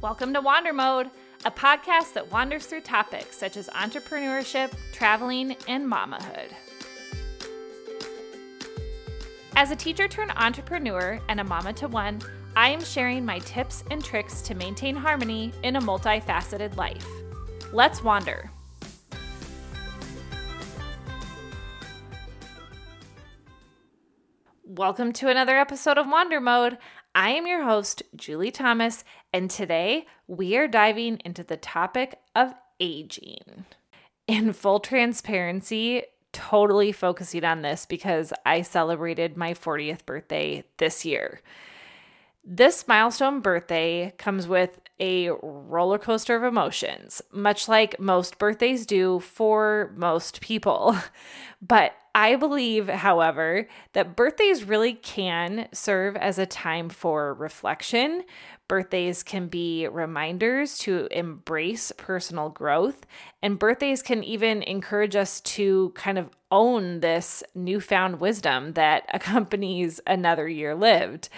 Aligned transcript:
Welcome 0.00 0.32
to 0.34 0.40
Wander 0.40 0.72
Mode, 0.72 1.10
a 1.44 1.50
podcast 1.50 2.12
that 2.12 2.30
wanders 2.30 2.66
through 2.66 2.82
topics 2.82 3.36
such 3.36 3.56
as 3.56 3.68
entrepreneurship, 3.70 4.72
traveling, 4.92 5.56
and 5.66 5.84
mamahood. 5.84 6.52
As 9.56 9.72
a 9.72 9.76
teacher 9.76 10.06
turned 10.06 10.30
entrepreneur 10.36 11.18
and 11.28 11.40
a 11.40 11.44
mama 11.44 11.72
to 11.72 11.88
one, 11.88 12.20
I 12.54 12.68
am 12.68 12.84
sharing 12.84 13.26
my 13.26 13.40
tips 13.40 13.82
and 13.90 14.04
tricks 14.04 14.40
to 14.42 14.54
maintain 14.54 14.94
harmony 14.94 15.52
in 15.64 15.74
a 15.74 15.80
multifaceted 15.80 16.76
life. 16.76 17.04
Let's 17.72 18.00
wander. 18.00 18.52
Welcome 24.64 25.12
to 25.14 25.28
another 25.28 25.58
episode 25.58 25.98
of 25.98 26.06
Wander 26.06 26.40
Mode. 26.40 26.78
I 27.14 27.30
am 27.30 27.48
your 27.48 27.64
host, 27.64 28.04
Julie 28.14 28.52
Thomas, 28.52 29.02
and 29.32 29.50
today 29.50 30.06
we 30.26 30.56
are 30.56 30.68
diving 30.68 31.20
into 31.24 31.44
the 31.44 31.56
topic 31.56 32.18
of 32.34 32.54
aging. 32.80 33.64
In 34.26 34.52
full 34.52 34.80
transparency, 34.80 36.02
totally 36.32 36.92
focusing 36.92 37.44
on 37.44 37.62
this 37.62 37.86
because 37.86 38.32
I 38.44 38.62
celebrated 38.62 39.36
my 39.36 39.54
40th 39.54 40.04
birthday 40.06 40.64
this 40.76 41.04
year. 41.04 41.40
This 42.44 42.88
milestone 42.88 43.40
birthday 43.40 44.14
comes 44.16 44.46
with 44.46 44.80
a 45.00 45.30
roller 45.42 45.98
coaster 45.98 46.34
of 46.34 46.44
emotions, 46.44 47.20
much 47.30 47.68
like 47.68 48.00
most 48.00 48.38
birthdays 48.38 48.86
do 48.86 49.20
for 49.20 49.92
most 49.96 50.40
people. 50.40 50.96
But 51.60 51.96
I 52.14 52.36
believe, 52.36 52.88
however, 52.88 53.66
that 53.92 54.14
birthdays 54.14 54.62
really 54.62 54.94
can 54.94 55.68
serve 55.72 56.16
as 56.16 56.38
a 56.38 56.46
time 56.46 56.88
for 56.88 57.34
reflection. 57.34 58.22
Birthdays 58.68 59.22
can 59.22 59.48
be 59.48 59.88
reminders 59.88 60.76
to 60.78 61.08
embrace 61.10 61.90
personal 61.96 62.50
growth, 62.50 63.06
and 63.42 63.58
birthdays 63.58 64.02
can 64.02 64.22
even 64.22 64.62
encourage 64.62 65.16
us 65.16 65.40
to 65.40 65.90
kind 65.94 66.18
of 66.18 66.28
own 66.50 67.00
this 67.00 67.42
newfound 67.54 68.20
wisdom 68.20 68.74
that 68.74 69.04
accompanies 69.12 70.00
another 70.06 70.46
year 70.46 70.74
lived. 70.74 71.30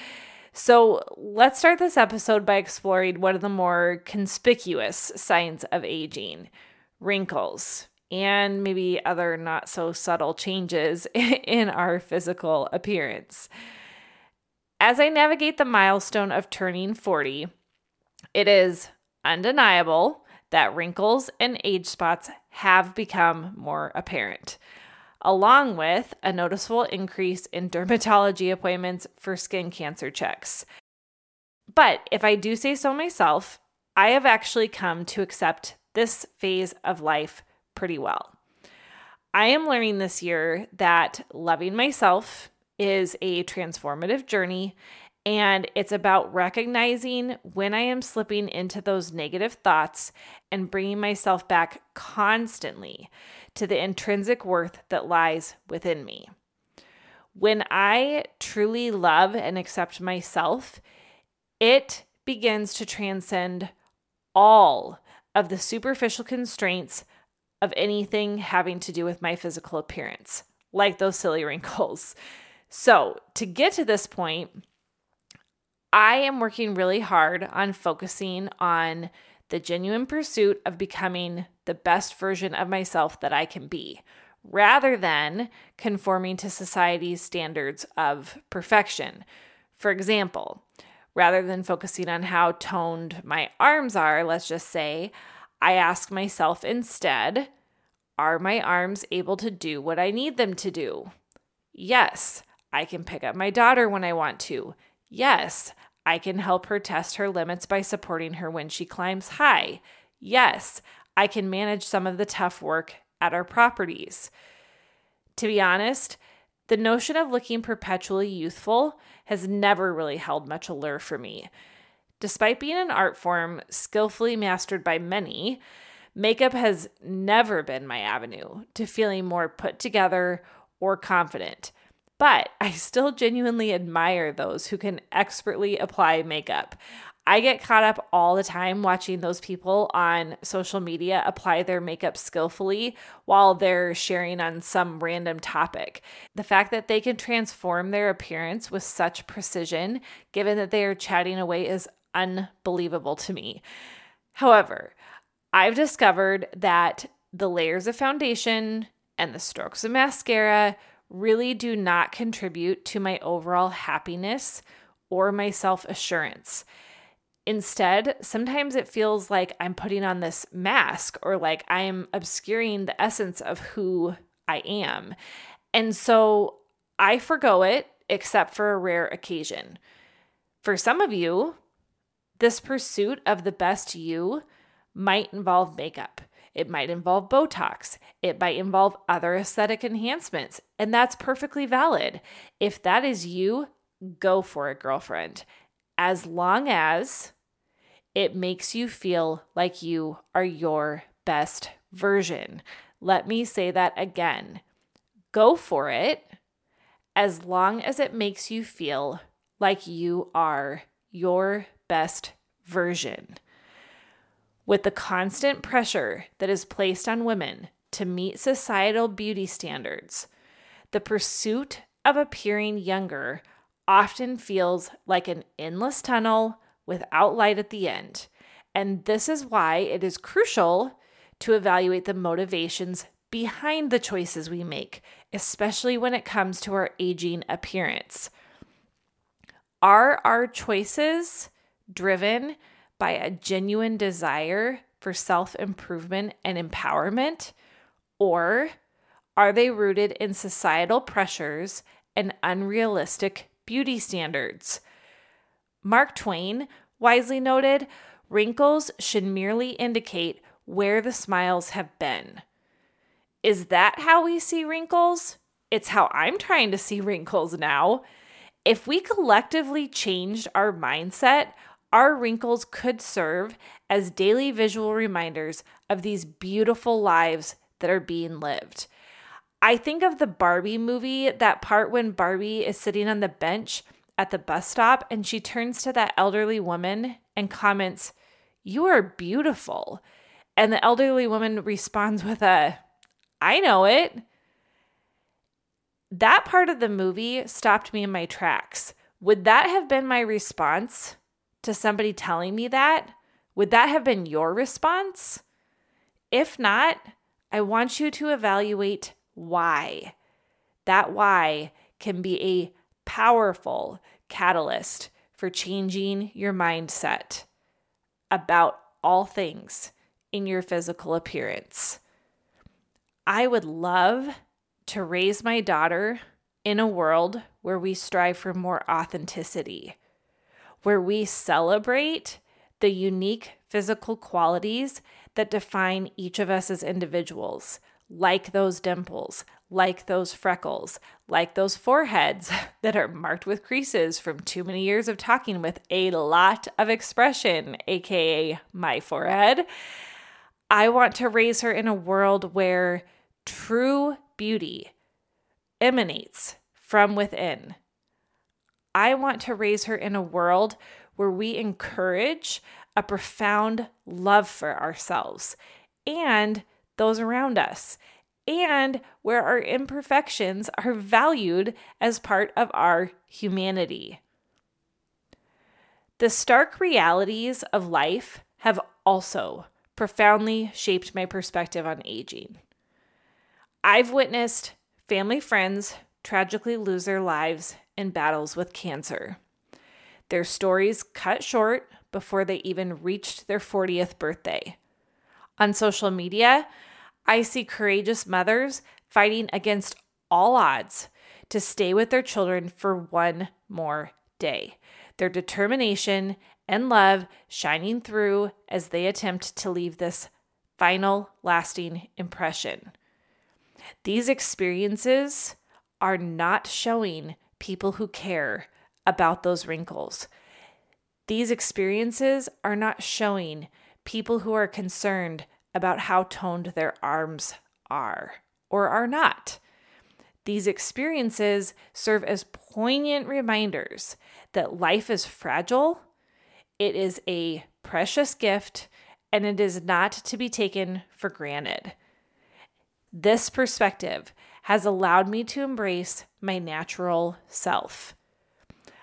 So, 0.53 1.05
let's 1.17 1.61
start 1.61 1.79
this 1.79 1.97
episode 1.97 2.45
by 2.45 2.57
exploring 2.57 3.21
one 3.21 3.37
of 3.37 3.41
the 3.41 3.49
more 3.49 4.03
conspicuous 4.05 5.13
signs 5.15 5.63
of 5.71 5.85
aging 5.85 6.49
wrinkles 6.99 7.87
and 8.11 8.65
maybe 8.65 9.01
other 9.05 9.37
not 9.37 9.69
so 9.69 9.93
subtle 9.93 10.35
changes 10.35 11.07
in 11.15 11.71
our 11.71 12.01
physical 12.01 12.69
appearance. 12.73 13.49
As 14.83 14.99
I 14.99 15.11
navigate 15.11 15.59
the 15.59 15.67
milestone 15.67 16.33
of 16.33 16.49
turning 16.49 16.95
40, 16.95 17.49
it 18.33 18.49
is 18.49 18.89
undeniable 19.23 20.25
that 20.49 20.75
wrinkles 20.75 21.29
and 21.39 21.61
age 21.65 21.85
spots 21.85 22.31
have 22.49 22.95
become 22.95 23.53
more 23.59 23.93
apparent, 23.95 24.57
along 25.21 25.77
with 25.77 26.15
a 26.23 26.33
noticeable 26.33 26.85
increase 26.85 27.45
in 27.47 27.69
dermatology 27.69 28.51
appointments 28.51 29.07
for 29.19 29.37
skin 29.37 29.71
cancer 29.71 30.11
checks. 30.11 30.65
But 31.73 32.01
if 32.11 32.25
I 32.25 32.35
do 32.35 32.57
say 32.57 32.75
so 32.75 32.95
myself, 32.95 33.61
I 33.95 34.11
have 34.11 34.25
actually 34.25 34.69
come 34.69 35.05
to 35.07 35.21
accept 35.21 35.77
this 35.93 36.25
phase 36.39 36.75
of 36.83 37.03
life 37.03 37.43
pretty 37.75 37.99
well. 37.99 38.35
I 39.35 39.49
am 39.49 39.69
learning 39.69 39.99
this 39.99 40.23
year 40.23 40.69
that 40.73 41.27
loving 41.35 41.77
myself 41.77 42.50
is 42.81 43.15
a 43.21 43.45
transformative 43.45 44.27
journey 44.27 44.75
and 45.27 45.71
it's 45.75 45.93
about 45.93 46.33
recognizing 46.33 47.37
when 47.43 47.75
I 47.75 47.81
am 47.81 48.01
slipping 48.01 48.49
into 48.49 48.81
those 48.81 49.13
negative 49.13 49.53
thoughts 49.53 50.13
and 50.51 50.71
bringing 50.71 50.99
myself 50.99 51.47
back 51.47 51.83
constantly 51.93 53.11
to 53.55 53.67
the 53.67 53.83
intrinsic 53.83 54.47
worth 54.47 54.79
that 54.89 55.09
lies 55.09 55.57
within 55.69 56.07
me. 56.07 56.29
When 57.35 57.65
I 57.71 58.25
truly 58.39 58.91
love 58.91 59.37
and 59.37 59.59
accept 59.59 60.01
myself, 60.01 60.81
it 61.61 62.05
begins 62.25 62.73
to 62.75 62.87
transcend 62.87 63.69
all 64.35 65.01
of 65.35 65.51
the 65.51 65.59
superficial 65.59 66.25
constraints 66.25 67.05
of 67.61 67.75
anything 67.77 68.39
having 68.39 68.81
to 68.81 68.93
do 68.93 69.05
with 69.05 69.21
my 69.21 69.37
physical 69.37 69.79
appearance, 69.79 70.45
like 70.73 70.97
those 70.97 71.17
silly 71.17 71.45
wrinkles. 71.45 72.15
So, 72.71 73.19
to 73.35 73.47
get 73.47 73.73
to 73.75 73.85
this 73.85 74.07
point, 74.07 74.65
I 75.93 76.17
am 76.17 76.39
working 76.39 76.75
really 76.75 77.01
hard 77.01 77.49
on 77.53 77.73
focusing 77.73 78.49
on 78.61 79.11
the 79.49 79.59
genuine 79.59 80.07
pursuit 80.07 80.63
of 80.65 80.79
becoming 80.79 81.47
the 81.65 81.75
best 81.75 82.15
version 82.15 82.55
of 82.55 82.69
myself 82.69 83.19
that 83.21 83.33
I 83.33 83.45
can 83.45 83.67
be, 83.67 84.01
rather 84.45 84.97
than 84.97 85.51
conforming 85.77 86.37
to 86.39 86.49
society's 86.49 87.21
standards 87.21 87.85
of 87.97 88.39
perfection. 88.51 89.25
For 89.77 89.91
example, 89.91 90.63
rather 91.17 91.43
than 91.43 91.65
focusing 91.65 92.09
on 92.09 92.23
how 92.23 92.53
toned 92.53 93.21
my 93.25 93.51
arms 93.59 93.97
are, 93.97 94.23
let's 94.23 94.47
just 94.47 94.69
say, 94.69 95.11
I 95.61 95.73
ask 95.73 96.13
myself 96.13 96.65
instead, 96.65 97.49
are 98.17 98.39
my 98.39 98.61
arms 98.61 99.05
able 99.11 99.37
to 99.39 99.51
do 99.51 99.83
what 99.83 99.99
I 99.99 100.13
need 100.13 100.37
them 100.37 100.55
to 100.55 100.71
do? 100.71 101.11
Yes, 101.73 102.45
I 102.73 102.85
can 102.85 103.05
pick 103.05 103.25
up 103.25 103.35
my 103.35 103.51
daughter 103.51 103.89
when 103.89 104.05
I 104.05 104.13
want 104.13 104.41
to. 104.41 104.75
Yes, 105.09 105.73
I 106.07 106.19
can 106.19 106.39
help 106.39 106.67
her 106.67 106.79
test 106.79 107.17
her 107.17 107.29
limits 107.29 107.67
by 107.67 107.83
supporting 107.83 108.35
her 108.35 108.51
when 108.51 108.69
she 108.69 108.85
climbs 108.85 109.29
high. 109.29 109.81
Yes, 110.19 110.83
I 111.17 111.27
can 111.27 111.51
manage 111.51 111.85
some 111.85 112.07
of 112.07 112.17
the 112.17 112.27
tough 112.27 112.63
work 112.63 112.95
at 113.21 113.35
our 113.35 113.45
properties. 113.45 114.31
To 115.37 115.47
be 115.47 115.61
honest, 115.61 116.17
the 116.69 116.77
notion 116.77 117.17
of 117.17 117.31
looking 117.31 117.63
perpetually 117.63 118.29
youthful 118.29 118.99
has 119.25 119.49
never 119.49 119.93
really 119.93 120.19
held 120.19 120.49
much 120.49 120.69
allure 120.69 120.99
for 120.99 121.19
me. 121.19 121.51
Despite 122.21 122.61
being 122.61 122.77
an 122.77 122.91
art 122.91 123.17
form 123.17 123.63
skillfully 123.71 124.37
mastered 124.37 124.85
by 124.85 124.99
many, 124.99 125.61
makeup 126.15 126.53
has 126.53 126.89
never 127.03 127.63
been 127.63 127.87
my 127.87 128.01
avenue 128.01 128.65
to 128.75 128.87
feeling 128.87 129.25
more 129.25 129.49
put 129.49 129.79
together 129.79 130.43
or 130.79 130.97
confident. 130.97 131.73
But 132.21 132.51
I 132.61 132.73
still 132.73 133.13
genuinely 133.13 133.73
admire 133.73 134.31
those 134.31 134.67
who 134.67 134.77
can 134.77 135.01
expertly 135.11 135.79
apply 135.79 136.23
makeup. 136.23 136.77
I 137.27 137.41
get 137.41 137.63
caught 137.63 137.83
up 137.83 138.09
all 138.13 138.37
the 138.37 138.45
time 138.45 138.83
watching 138.83 139.21
those 139.21 139.41
people 139.41 139.91
on 139.95 140.37
social 140.43 140.81
media 140.81 141.23
apply 141.25 141.63
their 141.63 141.81
makeup 141.81 142.19
skillfully 142.19 142.95
while 143.25 143.55
they're 143.55 143.95
sharing 143.95 144.39
on 144.39 144.61
some 144.61 145.01
random 145.01 145.41
topic. 145.41 146.03
The 146.35 146.43
fact 146.43 146.73
that 146.73 146.89
they 146.89 147.01
can 147.01 147.17
transform 147.17 147.91
their 147.91 148.11
appearance 148.11 148.71
with 148.71 148.83
such 148.83 149.27
precision, 149.27 150.03
given 150.33 150.59
that 150.59 150.71
they 150.71 150.85
are 150.85 150.95
chatting 150.95 151.39
away, 151.39 151.67
is 151.67 151.89
unbelievable 152.15 153.17
to 153.17 153.33
me. 153.33 153.63
However, 154.33 154.93
I've 155.55 155.75
discovered 155.75 156.49
that 156.55 157.07
the 157.33 157.49
layers 157.49 157.87
of 157.87 157.97
foundation 157.97 158.89
and 159.17 159.35
the 159.35 159.39
strokes 159.39 159.85
of 159.85 159.91
mascara 159.91 160.77
really 161.11 161.53
do 161.53 161.77
not 161.77 162.13
contribute 162.13 162.85
to 162.87 163.01
my 163.01 163.19
overall 163.19 163.69
happiness 163.69 164.63
or 165.11 165.33
my 165.33 165.51
self 165.51 165.85
assurance. 165.87 166.65
Instead, 167.47 168.17
sometimes 168.21 168.77
it 168.77 168.89
feels 168.89 169.31
like 169.31 169.57
I'm 169.59 169.75
putting 169.75 170.05
on 170.05 170.21
this 170.21 170.47
mask 170.53 171.19
or 171.23 171.37
like 171.37 171.65
I 171.69 171.83
am 171.83 172.07
obscuring 172.13 172.87
the 172.87 173.01
essence 173.01 173.41
of 173.41 173.59
who 173.59 174.15
I 174.47 174.59
am. 174.59 175.15
And 175.75 175.95
so 175.97 176.59
I 176.99 177.19
forego 177.19 177.63
it 177.63 177.89
except 178.09 178.55
for 178.55 178.73
a 178.73 178.79
rare 178.79 179.07
occasion. 179.07 179.79
For 180.63 180.77
some 180.77 181.01
of 181.01 181.13
you, 181.13 181.57
this 182.39 182.61
pursuit 182.61 183.21
of 183.25 183.45
the 183.45 183.53
best 183.53 183.95
you 183.95 184.43
might 184.95 185.33
involve 185.33 185.77
makeup. 185.77 186.21
It 186.61 186.69
might 186.69 186.91
involve 186.91 187.31
Botox. 187.31 187.97
It 188.21 188.39
might 188.39 188.59
involve 188.59 188.95
other 189.09 189.35
aesthetic 189.35 189.83
enhancements. 189.83 190.61
And 190.79 190.93
that's 190.93 191.17
perfectly 191.17 191.65
valid. 191.65 192.21
If 192.61 192.83
that 192.83 193.03
is 193.03 193.27
you, 193.27 193.69
go 194.19 194.43
for 194.43 194.71
it, 194.71 194.79
girlfriend. 194.79 195.47
As 195.97 196.27
long 196.27 196.69
as 196.69 197.33
it 198.15 198.37
makes 198.37 198.75
you 198.75 198.89
feel 198.89 199.43
like 199.55 199.83
you 199.83 200.19
are 200.35 200.45
your 200.45 201.05
best 201.25 201.71
version. 201.93 202.61
Let 203.01 203.27
me 203.27 203.47
say 203.47 203.71
that 203.71 203.95
again. 203.97 204.61
Go 205.33 205.57
for 205.57 205.89
it 205.89 206.23
as 207.17 207.43
long 207.43 207.81
as 207.81 207.99
it 207.99 208.13
makes 208.13 208.51
you 208.51 208.65
feel 208.65 209.21
like 209.59 209.87
you 209.87 210.29
are 210.35 210.83
your 211.11 211.69
best 211.89 212.33
version. 212.67 213.39
With 214.67 214.83
the 214.83 214.91
constant 214.91 215.63
pressure 215.63 216.27
that 216.39 216.51
is 216.51 216.65
placed 216.65 217.09
on 217.09 217.25
women 217.25 217.69
to 217.93 218.05
meet 218.05 218.39
societal 218.39 219.09
beauty 219.09 219.47
standards, 219.47 220.29
the 220.93 221.01
pursuit 221.01 221.83
of 222.05 222.17
appearing 222.17 222.79
younger 222.79 223.43
often 223.89 224.37
feels 224.37 224.91
like 225.07 225.27
an 225.27 225.45
endless 225.59 226.01
tunnel 226.03 226.59
without 226.87 227.37
light 227.37 227.59
at 227.59 227.71
the 227.71 227.89
end. 227.89 228.29
And 228.75 229.05
this 229.05 229.29
is 229.29 229.45
why 229.45 229.79
it 229.79 230.05
is 230.05 230.17
crucial 230.17 230.99
to 231.41 231.55
evaluate 231.55 232.05
the 232.05 232.15
motivations 232.15 233.07
behind 233.31 233.91
the 233.91 233.99
choices 233.99 234.51
we 234.51 234.65
make, 234.65 235.03
especially 235.33 235.97
when 235.97 236.15
it 236.15 236.25
comes 236.25 236.61
to 236.61 236.75
our 236.75 236.91
aging 236.99 237.45
appearance. 237.49 238.31
Are 239.83 240.21
our 240.25 240.47
choices 240.47 241.49
driven 241.93 242.57
by 243.01 243.11
a 243.11 243.33
genuine 243.33 243.97
desire 243.97 244.81
for 245.01 245.13
self 245.13 245.57
improvement 245.57 246.35
and 246.45 246.57
empowerment? 246.57 247.51
Or 248.21 248.71
are 249.37 249.53
they 249.53 249.71
rooted 249.71 250.13
in 250.13 250.35
societal 250.35 251.01
pressures 251.01 251.83
and 252.15 252.35
unrealistic 252.45 253.51
beauty 253.67 253.99
standards? 253.99 254.81
Mark 255.83 256.15
Twain 256.15 256.69
wisely 257.01 257.41
noted 257.41 257.89
wrinkles 258.29 258.91
should 259.01 259.25
merely 259.25 259.71
indicate 259.71 260.43
where 260.67 261.01
the 261.01 261.13
smiles 261.13 261.71
have 261.71 261.99
been. 261.99 262.43
Is 263.43 263.67
that 263.67 264.01
how 264.01 264.23
we 264.23 264.39
see 264.39 264.65
wrinkles? 264.65 265.39
It's 265.71 265.89
how 265.89 266.11
I'm 266.13 266.37
trying 266.37 266.71
to 266.73 266.79
see 266.79 267.01
wrinkles 267.01 267.59
now. 267.59 268.03
If 268.65 268.87
we 268.87 269.01
collectively 269.01 269.89
changed 269.89 270.49
our 270.55 270.73
mindset, 270.73 271.55
our 271.93 272.15
wrinkles 272.15 272.65
could 272.65 273.01
serve 273.01 273.59
as 273.89 274.11
daily 274.11 274.51
visual 274.51 274.95
reminders 274.95 275.65
of 275.89 276.03
these 276.03 276.25
beautiful 276.25 277.01
lives 277.03 277.57
that 277.81 277.91
are 277.91 278.01
being 278.01 278.41
lived. 278.41 278.87
I 279.63 279.77
think 279.77 280.03
of 280.03 280.19
the 280.19 280.27
Barbie 280.27 280.79
movie, 280.79 281.31
that 281.31 281.61
part 281.61 281.91
when 281.91 282.13
Barbie 282.13 282.65
is 282.65 282.79
sitting 282.79 283.09
on 283.09 283.21
the 283.21 283.29
bench 283.29 283.83
at 284.17 284.31
the 284.31 284.39
bus 284.39 284.67
stop 284.67 285.05
and 285.11 285.27
she 285.27 285.41
turns 285.41 285.83
to 285.83 285.93
that 285.93 286.15
elderly 286.17 286.61
woman 286.61 287.17
and 287.37 287.51
comments, 287.51 288.13
You 288.63 288.87
are 288.87 289.03
beautiful. 289.03 290.03
And 290.57 290.73
the 290.73 290.85
elderly 290.85 291.27
woman 291.27 291.63
responds 291.63 292.25
with 292.25 292.43
a, 292.43 292.79
I 293.41 293.61
know 293.61 293.85
it. 293.85 294.21
That 296.11 296.45
part 296.45 296.69
of 296.69 296.81
the 296.81 296.89
movie 296.89 297.47
stopped 297.47 297.93
me 297.93 298.03
in 298.03 298.11
my 298.11 298.27
tracks. 298.27 298.95
Would 299.21 299.45
that 299.45 299.67
have 299.67 299.89
been 299.89 300.07
my 300.07 300.21
response 300.21 301.17
to 301.63 301.75
somebody 301.75 302.13
telling 302.13 302.55
me 302.55 302.69
that? 302.69 303.11
Would 303.55 303.71
that 303.71 303.89
have 303.89 304.05
been 304.05 304.27
your 304.27 304.55
response? 304.55 305.43
If 306.31 306.59
not, 306.59 306.99
I 307.53 307.61
want 307.61 308.01
you 308.01 308.11
to 308.13 308.31
evaluate 308.31 309.15
why. 309.35 310.15
That 310.85 311.13
why 311.13 311.73
can 311.99 312.23
be 312.23 312.43
a 312.43 312.73
powerful 313.05 314.01
catalyst 314.29 315.11
for 315.33 315.51
changing 315.51 316.31
your 316.35 316.53
mindset 316.53 317.45
about 318.31 318.79
all 319.03 319.25
things 319.25 319.93
in 320.33 320.47
your 320.47 320.63
physical 320.63 321.15
appearance. 321.15 321.99
I 323.27 323.47
would 323.47 323.65
love 323.65 324.29
to 324.87 325.03
raise 325.03 325.45
my 325.45 325.61
daughter 325.61 326.21
in 326.65 326.79
a 326.79 326.87
world 326.87 327.41
where 327.63 327.79
we 327.79 327.95
strive 327.95 328.37
for 328.37 328.55
more 328.55 328.83
authenticity, 328.91 329.97
where 330.83 331.01
we 331.01 331.25
celebrate 331.25 332.39
the 332.81 332.91
unique 332.91 333.53
physical 333.69 334.17
qualities 334.17 335.01
that 335.35 335.51
define 335.51 336.11
each 336.17 336.39
of 336.39 336.51
us 336.51 336.71
as 336.71 336.83
individuals, 336.83 337.81
like 338.09 338.53
those 338.53 338.81
dimples, 338.81 339.45
like 339.71 340.07
those 340.07 340.35
freckles, 340.35 340.99
like 341.29 341.55
those 341.55 341.77
foreheads 341.77 342.51
that 342.83 342.97
are 342.97 343.09
marked 343.09 343.47
with 343.47 343.63
creases 343.63 344.19
from 344.19 344.41
too 344.41 344.65
many 344.65 344.83
years 344.83 345.09
of 345.09 345.17
talking 345.17 345.63
with 345.63 345.81
a 345.91 346.11
lot 346.11 346.67
of 346.79 346.89
expression, 346.89 347.77
aka 347.87 348.59
my 348.73 348.99
forehead. 349.01 349.65
I 350.71 350.89
want 350.89 351.15
to 351.17 351.29
raise 351.29 351.61
her 351.63 351.73
in 351.73 351.89
a 351.89 351.95
world 351.95 352.55
where 352.55 353.03
true 353.45 354.17
beauty 354.37 354.93
emanates 355.81 356.57
from 356.73 357.15
within. 357.15 357.75
I 358.95 359.15
want 359.15 359.41
to 359.43 359.55
raise 359.55 359.85
her 359.85 359.97
in 359.97 360.17
a 360.17 360.23
world 360.23 360.77
where 361.17 361.31
we 361.31 361.57
encourage 361.57 362.63
a 362.97 363.03
profound 363.03 363.89
love 364.07 364.49
for 364.49 364.81
ourselves 364.81 365.57
and 366.07 366.63
those 366.97 367.21
around 367.21 367.59
us, 367.59 367.99
and 368.47 369.01
where 369.23 369.43
our 369.43 369.59
imperfections 369.59 370.69
are 370.77 370.93
valued 370.93 371.75
as 372.01 372.19
part 372.19 372.53
of 372.57 372.71
our 372.75 373.11
humanity. 373.29 374.21
The 376.19 376.29
stark 376.29 376.81
realities 376.81 377.63
of 377.73 377.89
life 377.89 378.41
have 378.59 378.79
also 379.07 379.67
profoundly 379.97 380.71
shaped 380.75 381.15
my 381.15 381.27
perspective 381.27 381.87
on 381.87 382.03
aging. 382.05 382.59
I've 383.83 384.11
witnessed 384.11 384.73
family 385.09 385.41
friends 385.41 385.95
tragically 386.23 386.77
lose 386.77 387.07
their 387.07 387.21
lives 387.23 387.77
in 388.01 388.11
battles 388.11 388.57
with 388.57 388.73
cancer. 388.73 389.39
Their 390.31 390.45
stories 390.45 391.03
cut 391.03 391.45
short 391.45 391.89
before 392.11 392.45
they 392.45 392.57
even 392.65 393.03
reached 393.03 393.47
their 393.47 393.59
40th 393.59 394.19
birthday. 394.19 394.77
On 395.59 395.73
social 395.73 396.11
media, 396.11 396.67
I 397.27 397.43
see 397.43 397.65
courageous 397.65 398.27
mothers 398.27 398.83
fighting 399.09 399.49
against 399.53 399.97
all 400.31 400.57
odds 400.57 401.09
to 401.51 401.61
stay 401.61 401.93
with 401.93 402.11
their 402.11 402.23
children 402.23 402.69
for 402.69 402.97
one 402.97 403.49
more 403.69 404.13
day. 404.39 404.79
Their 405.19 405.29
determination 405.29 406.37
and 406.67 406.89
love 406.89 407.27
shining 407.49 408.01
through 408.01 408.53
as 408.69 408.89
they 408.89 409.07
attempt 409.07 409.57
to 409.57 409.71
leave 409.71 409.99
this 409.99 410.29
final 410.79 411.31
lasting 411.43 412.09
impression. 412.17 412.93
These 414.05 414.29
experiences 414.29 415.57
are 416.01 416.17
not 416.17 416.67
showing 416.67 417.35
people 417.61 417.93
who 417.93 418.09
care 418.09 418.67
about 419.07 419.45
those 419.45 419.67
wrinkles. 419.67 420.27
These 421.29 421.53
experiences 421.53 422.49
are 422.65 422.75
not 422.75 423.05
showing 423.05 423.69
people 424.05 424.41
who 424.41 424.53
are 424.53 424.67
concerned 424.67 425.45
about 425.73 426.01
how 426.01 426.25
toned 426.25 426.73
their 426.75 426.95
arms 427.03 427.55
are 427.89 428.33
or 428.69 428.89
are 428.89 429.07
not. 429.07 429.61
These 430.45 430.67
experiences 430.67 431.75
serve 431.93 432.25
as 432.25 432.45
poignant 432.45 433.29
reminders 433.29 434.17
that 434.53 434.81
life 434.81 435.11
is 435.11 435.27
fragile, 435.27 436.01
it 436.79 436.97
is 436.97 437.21
a 437.29 437.65
precious 437.83 438.35
gift, 438.35 438.89
and 439.33 439.45
it 439.45 439.61
is 439.61 439.83
not 439.83 440.13
to 440.13 440.37
be 440.37 440.49
taken 440.49 441.03
for 441.17 441.29
granted. 441.29 441.93
This 443.13 443.51
perspective 443.51 444.33
has 444.71 444.87
allowed 444.87 445.27
me 445.27 445.43
to 445.43 445.65
embrace 445.65 446.27
my 446.41 446.57
natural 446.57 447.37
self. 447.49 448.15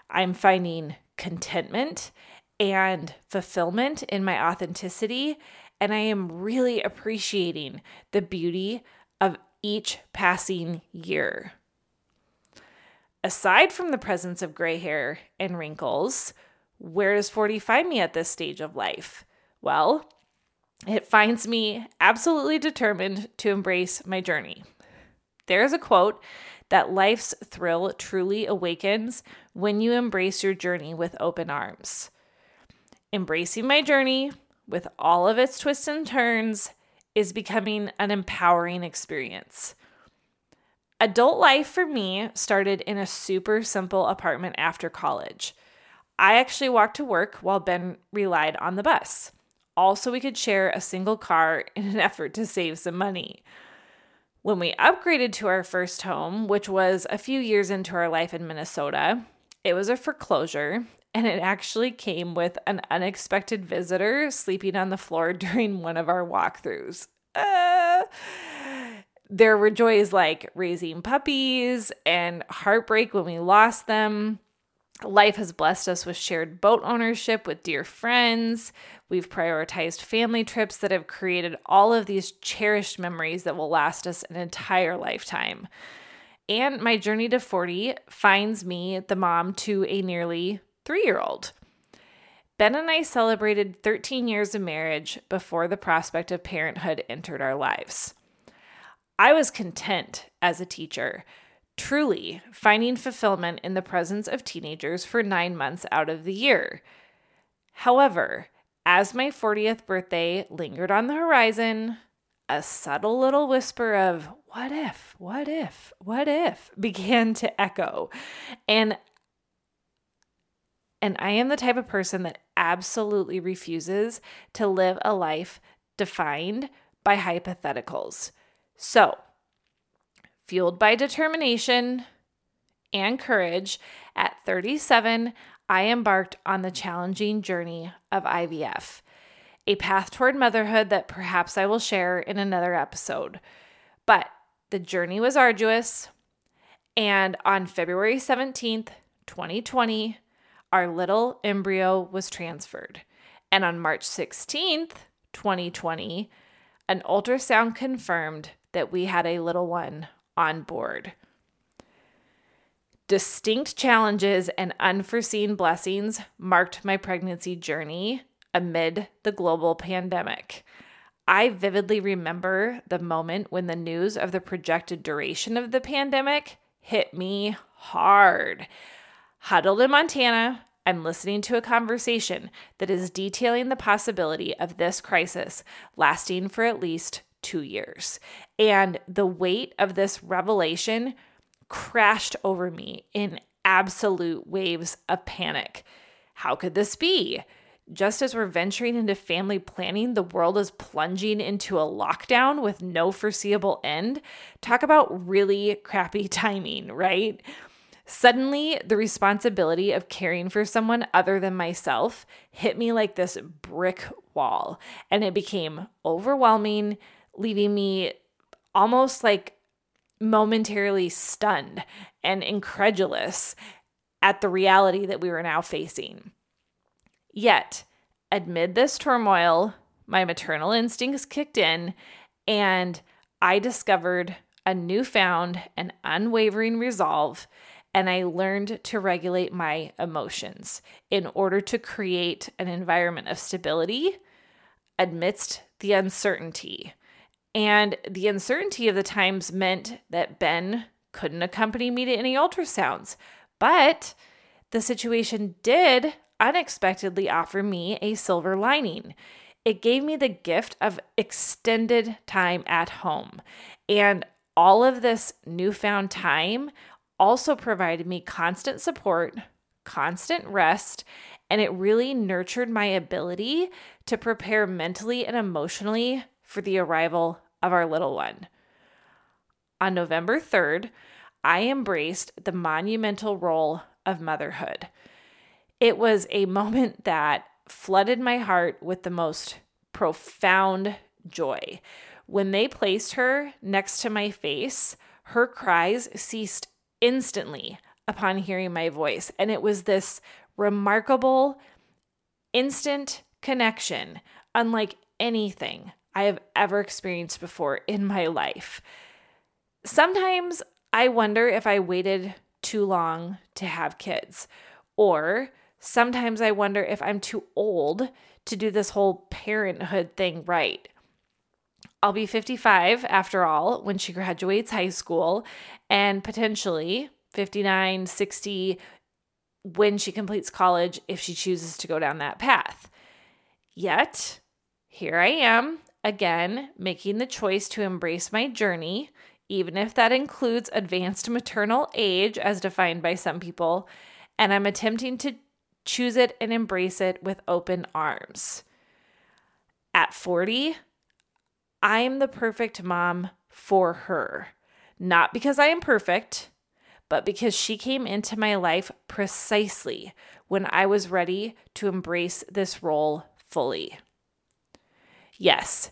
I'm 0.09 0.33
finding 0.33 0.95
contentment 1.17 2.11
and 2.57 3.13
fulfillment 3.27 4.01
in 4.03 4.23
my 4.23 4.49
authenticity 4.49 5.37
and 5.81 5.93
I 5.93 5.97
am 5.97 6.31
really 6.31 6.81
appreciating 6.81 7.81
the 8.13 8.21
beauty 8.21 8.81
of 9.19 9.35
each 9.61 9.99
passing 10.13 10.83
year. 10.93 11.51
Aside 13.21 13.73
from 13.73 13.91
the 13.91 13.97
presence 13.97 14.41
of 14.41 14.55
gray 14.55 14.77
hair 14.77 15.19
and 15.37 15.57
wrinkles, 15.57 16.33
where 16.77 17.15
does 17.15 17.29
40 17.29 17.59
find 17.59 17.89
me 17.89 17.99
at 17.99 18.13
this 18.13 18.29
stage 18.29 18.61
of 18.61 18.77
life? 18.77 19.25
Well, 19.61 20.09
it 20.87 21.05
finds 21.05 21.45
me 21.45 21.85
absolutely 21.99 22.57
determined 22.57 23.27
to 23.39 23.49
embrace 23.49 24.05
my 24.05 24.21
journey. 24.21 24.63
There 25.47 25.63
is 25.63 25.73
a 25.73 25.79
quote 25.79 26.21
that 26.69 26.91
life's 26.91 27.33
thrill 27.43 27.91
truly 27.93 28.45
awakens 28.45 29.23
when 29.53 29.81
you 29.81 29.93
embrace 29.93 30.43
your 30.43 30.53
journey 30.53 30.93
with 30.93 31.15
open 31.19 31.49
arms. 31.49 32.11
Embracing 33.11 33.65
my 33.65 33.81
journey 33.81 34.31
with 34.67 34.87
all 34.99 35.27
of 35.27 35.37
its 35.37 35.57
twists 35.57 35.87
and 35.87 36.05
turns, 36.05 36.71
is 37.15 37.33
becoming 37.33 37.89
an 37.97 38.11
empowering 38.11 38.83
experience. 38.83 39.75
Adult 40.99 41.39
life 41.39 41.67
for 41.67 41.85
me 41.85 42.29
started 42.33 42.81
in 42.81 42.97
a 42.97 43.07
super 43.07 43.63
simple 43.63 44.07
apartment 44.07 44.55
after 44.57 44.89
college. 44.89 45.55
I 46.19 46.37
actually 46.37 46.69
walked 46.69 46.97
to 46.97 47.05
work 47.05 47.35
while 47.35 47.59
Ben 47.59 47.97
relied 48.11 48.55
on 48.57 48.75
the 48.75 48.83
bus. 48.83 49.31
Also, 49.75 50.11
we 50.11 50.19
could 50.19 50.37
share 50.37 50.69
a 50.69 50.81
single 50.81 51.17
car 51.17 51.65
in 51.75 51.87
an 51.87 51.99
effort 51.99 52.33
to 52.33 52.45
save 52.45 52.79
some 52.79 52.97
money. 52.97 53.43
When 54.41 54.59
we 54.59 54.73
upgraded 54.73 55.33
to 55.33 55.47
our 55.47 55.63
first 55.63 56.03
home, 56.03 56.47
which 56.47 56.69
was 56.69 57.05
a 57.09 57.17
few 57.17 57.39
years 57.39 57.69
into 57.69 57.95
our 57.95 58.09
life 58.09 58.33
in 58.33 58.47
Minnesota, 58.47 59.23
it 59.63 59.73
was 59.73 59.89
a 59.89 59.97
foreclosure 59.97 60.85
and 61.13 61.25
it 61.25 61.39
actually 61.39 61.91
came 61.91 62.35
with 62.35 62.57
an 62.67 62.81
unexpected 62.91 63.65
visitor 63.65 64.29
sleeping 64.29 64.75
on 64.75 64.89
the 64.89 64.97
floor 64.97 65.33
during 65.33 65.81
one 65.81 65.97
of 65.97 66.09
our 66.09 66.25
walkthroughs. 66.25 67.07
Uh, 67.35 68.03
there 69.29 69.57
were 69.57 69.69
joys 69.69 70.13
like 70.13 70.49
raising 70.55 71.01
puppies 71.01 71.91
and 72.05 72.43
heartbreak 72.49 73.13
when 73.13 73.25
we 73.25 73.39
lost 73.39 73.87
them. 73.87 74.39
Life 75.03 75.35
has 75.35 75.51
blessed 75.51 75.87
us 75.87 76.05
with 76.05 76.17
shared 76.17 76.59
boat 76.59 76.81
ownership 76.83 77.45
with 77.45 77.61
dear 77.61 77.83
friends. 77.83 78.73
We've 79.09 79.29
prioritized 79.29 80.01
family 80.01 80.43
trips 80.43 80.77
that 80.77 80.91
have 80.91 81.05
created 81.05 81.55
all 81.67 81.93
of 81.93 82.07
these 82.07 82.31
cherished 82.31 82.97
memories 82.97 83.43
that 83.43 83.55
will 83.55 83.69
last 83.69 84.07
us 84.07 84.23
an 84.23 84.35
entire 84.35 84.97
lifetime. 84.97 85.67
And 86.49 86.81
my 86.81 86.97
journey 86.97 87.29
to 87.29 87.39
40 87.39 87.95
finds 88.09 88.65
me 88.65 88.99
the 88.99 89.15
mom 89.15 89.53
to 89.55 89.85
a 89.87 90.01
nearly 90.01 90.61
three 90.83 91.03
year 91.03 91.19
old. 91.19 91.51
Ben 92.57 92.73
and 92.73 92.89
I 92.89 93.03
celebrated 93.03 93.83
13 93.83 94.27
years 94.27 94.55
of 94.55 94.61
marriage 94.61 95.19
before 95.29 95.67
the 95.67 95.77
prospect 95.77 96.31
of 96.31 96.43
parenthood 96.43 97.03
entered 97.07 97.41
our 97.41 97.53
lives. 97.53 98.15
I 99.19 99.33
was 99.33 99.51
content 99.51 100.25
as 100.41 100.59
a 100.59 100.65
teacher 100.65 101.23
truly 101.77 102.41
finding 102.51 102.95
fulfillment 102.95 103.61
in 103.63 103.73
the 103.73 103.81
presence 103.81 104.27
of 104.27 104.43
teenagers 104.43 105.05
for 105.05 105.23
nine 105.23 105.55
months 105.55 105.85
out 105.91 106.09
of 106.09 106.23
the 106.23 106.33
year. 106.33 106.81
However, 107.71 108.47
as 108.85 109.13
my 109.13 109.27
40th 109.27 109.85
birthday 109.85 110.47
lingered 110.49 110.91
on 110.91 111.07
the 111.07 111.13
horizon, 111.13 111.97
a 112.49 112.63
subtle 112.63 113.19
little 113.19 113.47
whisper 113.47 113.95
of, 113.95 114.29
What 114.45 114.71
if, 114.71 115.15
what 115.17 115.47
if, 115.47 115.93
what 115.99 116.27
if 116.27 116.71
began 116.79 117.33
to 117.35 117.61
echo. 117.61 118.09
And 118.67 118.97
and 120.99 121.15
I 121.19 121.29
am 121.29 121.49
the 121.49 121.57
type 121.57 121.77
of 121.77 121.87
person 121.87 122.23
that 122.23 122.39
absolutely 122.55 123.39
refuses 123.39 124.19
to 124.53 124.65
live 124.65 124.97
a 125.03 125.13
life 125.13 125.61
defined 125.95 126.69
by 127.03 127.17
hypotheticals. 127.17 128.31
So, 128.75 129.15
Fueled 130.47 130.79
by 130.79 130.95
determination 130.95 132.05
and 132.93 133.19
courage, 133.19 133.79
at 134.15 134.37
37, 134.45 135.33
I 135.67 135.87
embarked 135.87 136.37
on 136.45 136.61
the 136.61 136.71
challenging 136.71 137.41
journey 137.41 137.91
of 138.13 138.23
IVF, 138.23 139.01
a 139.67 139.75
path 139.75 140.09
toward 140.09 140.37
motherhood 140.37 140.89
that 140.89 141.09
perhaps 141.09 141.57
I 141.57 141.65
will 141.65 141.79
share 141.79 142.19
in 142.19 142.37
another 142.37 142.73
episode. 142.73 143.41
But 144.05 144.27
the 144.69 144.79
journey 144.79 145.19
was 145.19 145.35
arduous, 145.35 146.07
and 146.95 147.35
on 147.43 147.65
February 147.65 148.15
17th, 148.15 148.87
2020, 149.25 150.17
our 150.71 150.87
little 150.87 151.41
embryo 151.43 152.07
was 152.09 152.29
transferred. 152.29 153.01
And 153.51 153.65
on 153.65 153.79
March 153.79 154.05
16th, 154.05 154.91
2020, 155.33 156.29
an 156.87 157.01
ultrasound 157.05 157.75
confirmed 157.75 158.51
that 158.71 158.93
we 158.93 159.05
had 159.05 159.25
a 159.25 159.41
little 159.41 159.67
one 159.67 160.07
on 160.37 160.61
board. 160.61 161.13
Distinct 163.07 163.75
challenges 163.75 164.49
and 164.57 164.73
unforeseen 164.79 165.55
blessings 165.55 166.21
marked 166.37 166.85
my 166.85 166.97
pregnancy 166.97 167.55
journey 167.55 168.21
amid 168.53 169.07
the 169.23 169.31
global 169.31 169.75
pandemic. 169.75 170.63
I 171.27 171.49
vividly 171.49 171.99
remember 171.99 172.81
the 172.87 172.99
moment 172.99 173.47
when 173.49 173.67
the 173.67 173.75
news 173.75 174.17
of 174.17 174.31
the 174.31 174.39
projected 174.39 175.03
duration 175.03 175.57
of 175.57 175.71
the 175.71 175.81
pandemic 175.81 176.57
hit 176.79 177.13
me 177.13 177.57
hard. 177.75 178.67
Huddled 179.39 179.81
in 179.81 179.91
Montana, 179.91 180.65
I'm 180.85 181.03
listening 181.03 181.41
to 181.41 181.57
a 181.57 181.61
conversation 181.61 182.49
that 182.77 182.89
is 182.89 183.09
detailing 183.09 183.67
the 183.67 183.75
possibility 183.75 184.55
of 184.55 184.77
this 184.77 185.01
crisis 185.01 185.63
lasting 185.97 186.47
for 186.47 186.63
at 186.63 186.79
least 186.79 187.23
two 187.41 187.61
years. 187.61 188.19
And 188.59 188.99
the 189.07 189.25
weight 189.25 189.73
of 189.79 189.95
this 189.95 190.23
revelation 190.23 191.15
crashed 191.69 192.35
over 192.43 192.71
me 192.71 193.05
in 193.13 193.39
absolute 193.65 194.47
waves 194.47 194.97
of 195.09 195.25
panic. 195.25 195.83
How 196.33 196.55
could 196.55 196.75
this 196.75 196.95
be? 196.95 197.41
Just 197.91 198.21
as 198.21 198.35
we're 198.35 198.47
venturing 198.47 198.95
into 198.95 199.15
family 199.15 199.59
planning, 199.59 200.13
the 200.13 200.23
world 200.23 200.57
is 200.57 200.71
plunging 200.71 201.39
into 201.39 201.79
a 201.79 201.83
lockdown 201.83 202.61
with 202.61 202.81
no 202.81 203.11
foreseeable 203.11 203.79
end. 203.83 204.21
Talk 204.61 204.83
about 204.83 205.27
really 205.27 205.75
crappy 205.83 206.27
timing, 206.29 206.91
right? 206.91 207.41
Suddenly, 208.05 208.79
the 208.85 208.95
responsibility 208.95 209.91
of 209.91 210.07
caring 210.07 210.47
for 210.47 210.63
someone 210.63 211.07
other 211.13 211.41
than 211.41 211.55
myself 211.55 212.25
hit 212.49 212.77
me 212.77 212.93
like 212.93 213.15
this 213.15 213.37
brick 213.61 214.05
wall, 214.33 214.79
and 215.11 215.25
it 215.25 215.33
became 215.33 215.87
overwhelming, 216.05 216.97
leaving 217.37 217.73
me 217.73 218.13
almost 218.73 219.23
like 219.23 219.53
momentarily 220.19 221.09
stunned 221.09 221.83
and 222.23 222.43
incredulous 222.43 223.55
at 224.21 224.41
the 224.41 224.49
reality 224.49 225.05
that 225.05 225.21
we 225.21 225.29
were 225.29 225.43
now 225.43 225.61
facing. 225.61 226.31
Yet, 227.31 227.83
amid 228.31 228.75
this 228.75 228.97
turmoil, 228.97 229.75
my 230.07 230.25
maternal 230.25 230.71
instincts 230.71 231.25
kicked 231.25 231.57
in 231.57 231.93
and 232.47 232.99
I 233.41 233.59
discovered 233.59 234.35
a 234.65 234.73
newfound 234.73 235.61
and 235.77 235.93
unwavering 236.03 236.79
resolve, 236.79 237.47
and 237.93 238.09
I 238.09 238.23
learned 238.23 238.83
to 238.83 238.99
regulate 238.99 239.53
my 239.53 239.93
emotions 239.99 240.81
in 241.09 241.27
order 241.27 241.61
to 241.61 241.77
create 241.77 242.49
an 242.59 242.67
environment 242.67 243.27
of 243.27 243.39
stability 243.39 244.17
amidst 244.99 245.61
the 245.79 245.93
uncertainty 245.93 246.93
and 247.57 247.97
the 248.07 248.27
uncertainty 248.27 248.87
of 248.87 248.93
the 248.93 249.01
times 249.01 249.51
meant 249.51 249.97
that 250.11 250.37
Ben 250.37 250.85
couldn't 251.11 251.41
accompany 251.41 251.89
me 251.89 252.05
to 252.05 252.13
any 252.13 252.35
ultrasounds. 252.35 253.15
But 253.57 254.13
the 254.69 254.79
situation 254.79 255.55
did 255.63 256.13
unexpectedly 256.39 257.31
offer 257.31 257.63
me 257.63 257.97
a 257.99 258.13
silver 258.13 258.55
lining. 258.55 259.15
It 259.65 259.81
gave 259.81 260.03
me 260.03 260.15
the 260.15 260.29
gift 260.29 260.75
of 260.79 260.99
extended 261.17 262.19
time 262.27 262.63
at 262.67 262.89
home. 262.89 263.41
And 263.89 264.23
all 264.55 264.83
of 264.83 265.01
this 265.01 265.33
newfound 265.47 266.11
time 266.11 266.69
also 267.19 267.55
provided 267.55 268.05
me 268.05 268.21
constant 268.21 268.81
support, 268.81 269.35
constant 269.83 270.45
rest, 270.45 271.03
and 271.49 271.59
it 271.59 271.73
really 271.73 272.13
nurtured 272.13 272.69
my 272.69 272.85
ability 272.85 273.69
to 274.05 274.15
prepare 274.15 274.67
mentally 274.67 275.25
and 275.25 275.35
emotionally 275.35 276.23
for 276.43 276.61
the 276.61 276.77
arrival 276.77 277.39
of 277.61 277.73
our 277.73 277.85
little 277.85 278.15
one. 278.15 278.47
On 279.79 279.93
November 279.93 280.39
3rd, 280.39 280.89
I 281.43 281.63
embraced 281.63 282.31
the 282.43 282.51
monumental 282.51 283.37
role 283.37 283.81
of 284.05 284.21
motherhood. 284.21 284.87
It 285.79 285.97
was 285.97 286.27
a 286.31 286.45
moment 286.45 287.03
that 287.03 287.45
flooded 287.67 288.19
my 288.19 288.37
heart 288.37 288.81
with 288.81 289.03
the 289.03 289.09
most 289.09 289.59
profound 289.93 290.95
joy. 291.27 291.79
When 292.25 292.51
they 292.51 292.67
placed 292.67 293.13
her 293.13 293.53
next 293.61 294.01
to 294.01 294.09
my 294.09 294.31
face, 294.31 294.97
her 295.23 295.47
cries 295.47 296.09
ceased 296.15 296.67
instantly 297.01 297.77
upon 298.07 298.39
hearing 298.39 298.73
my 298.73 298.89
voice. 298.89 299.31
And 299.37 299.51
it 299.51 299.61
was 299.61 299.83
this 299.83 300.21
remarkable, 300.55 301.59
instant 302.53 303.23
connection, 303.41 304.21
unlike 304.55 304.95
anything 305.19 305.91
I 306.17 306.23
have 306.23 306.39
ever 306.55 306.79
experienced 306.79 307.39
before 307.39 307.81
in 307.85 308.03
my 308.03 308.25
life. 308.25 308.81
Sometimes 309.85 310.63
I 310.91 311.09
wonder 311.09 311.47
if 311.47 311.67
I 311.67 311.77
waited 311.77 312.33
too 312.63 312.85
long 312.85 313.37
to 313.53 313.67
have 313.67 313.99
kids, 313.99 314.47
or 314.95 315.49
sometimes 315.79 316.41
I 316.41 316.49
wonder 316.49 316.83
if 316.83 317.03
I'm 317.03 317.19
too 317.19 317.43
old 317.55 318.09
to 318.45 318.55
do 318.55 318.71
this 318.71 318.89
whole 318.89 319.27
parenthood 319.29 320.15
thing 320.15 320.43
right. 320.47 320.89
I'll 322.01 322.13
be 322.13 322.25
55 322.25 323.05
after 323.05 323.45
all 323.45 323.83
when 323.83 323.99
she 323.99 324.11
graduates 324.11 324.71
high 324.71 324.89
school, 324.89 325.45
and 325.87 326.23
potentially 326.23 327.11
59, 327.33 328.07
60 328.07 328.79
when 329.75 329.99
she 329.99 330.11
completes 330.11 330.49
college 330.49 330.99
if 331.07 331.19
she 331.19 331.35
chooses 331.35 331.77
to 331.77 331.87
go 331.87 331.99
down 331.99 332.17
that 332.17 332.39
path. 332.39 332.89
Yet, 333.75 334.39
here 334.87 335.17
I 335.19 335.27
am 335.27 335.77
again, 336.03 336.69
making 336.77 337.17
the 337.17 337.25
choice 337.25 337.67
to 337.69 337.81
embrace 337.81 338.31
my 338.31 338.47
journey, 338.47 339.11
even 339.49 339.77
if 339.77 339.93
that 339.93 340.11
includes 340.11 340.69
advanced 340.73 341.29
maternal 341.29 341.89
age 341.93 342.37
as 342.37 342.59
defined 342.59 343.01
by 343.01 343.15
some 343.15 343.39
people, 343.39 343.87
and 344.37 344.53
I'm 344.53 344.65
attempting 344.65 345.17
to 345.19 345.35
choose 345.85 346.17
it 346.17 346.35
and 346.39 346.51
embrace 346.51 347.01
it 347.01 347.23
with 347.23 347.41
open 347.47 347.85
arms. 347.95 348.63
At 349.93 350.13
40, 350.13 350.75
I'm 351.81 352.19
the 352.19 352.27
perfect 352.27 352.83
mom 352.83 353.29
for 353.49 353.93
her. 353.93 354.49
Not 354.99 355.33
because 355.33 355.59
I 355.59 355.67
am 355.67 355.79
perfect, 355.79 356.49
but 357.09 357.25
because 357.25 357.55
she 357.55 357.77
came 357.77 358.05
into 358.05 358.37
my 358.37 358.55
life 358.55 358.91
precisely 359.07 360.13
when 360.47 360.67
I 360.69 360.85
was 360.85 361.09
ready 361.09 361.55
to 361.75 361.87
embrace 361.87 362.43
this 362.51 362.83
role 362.83 363.23
fully. 363.49 363.97
Yes, 365.37 365.91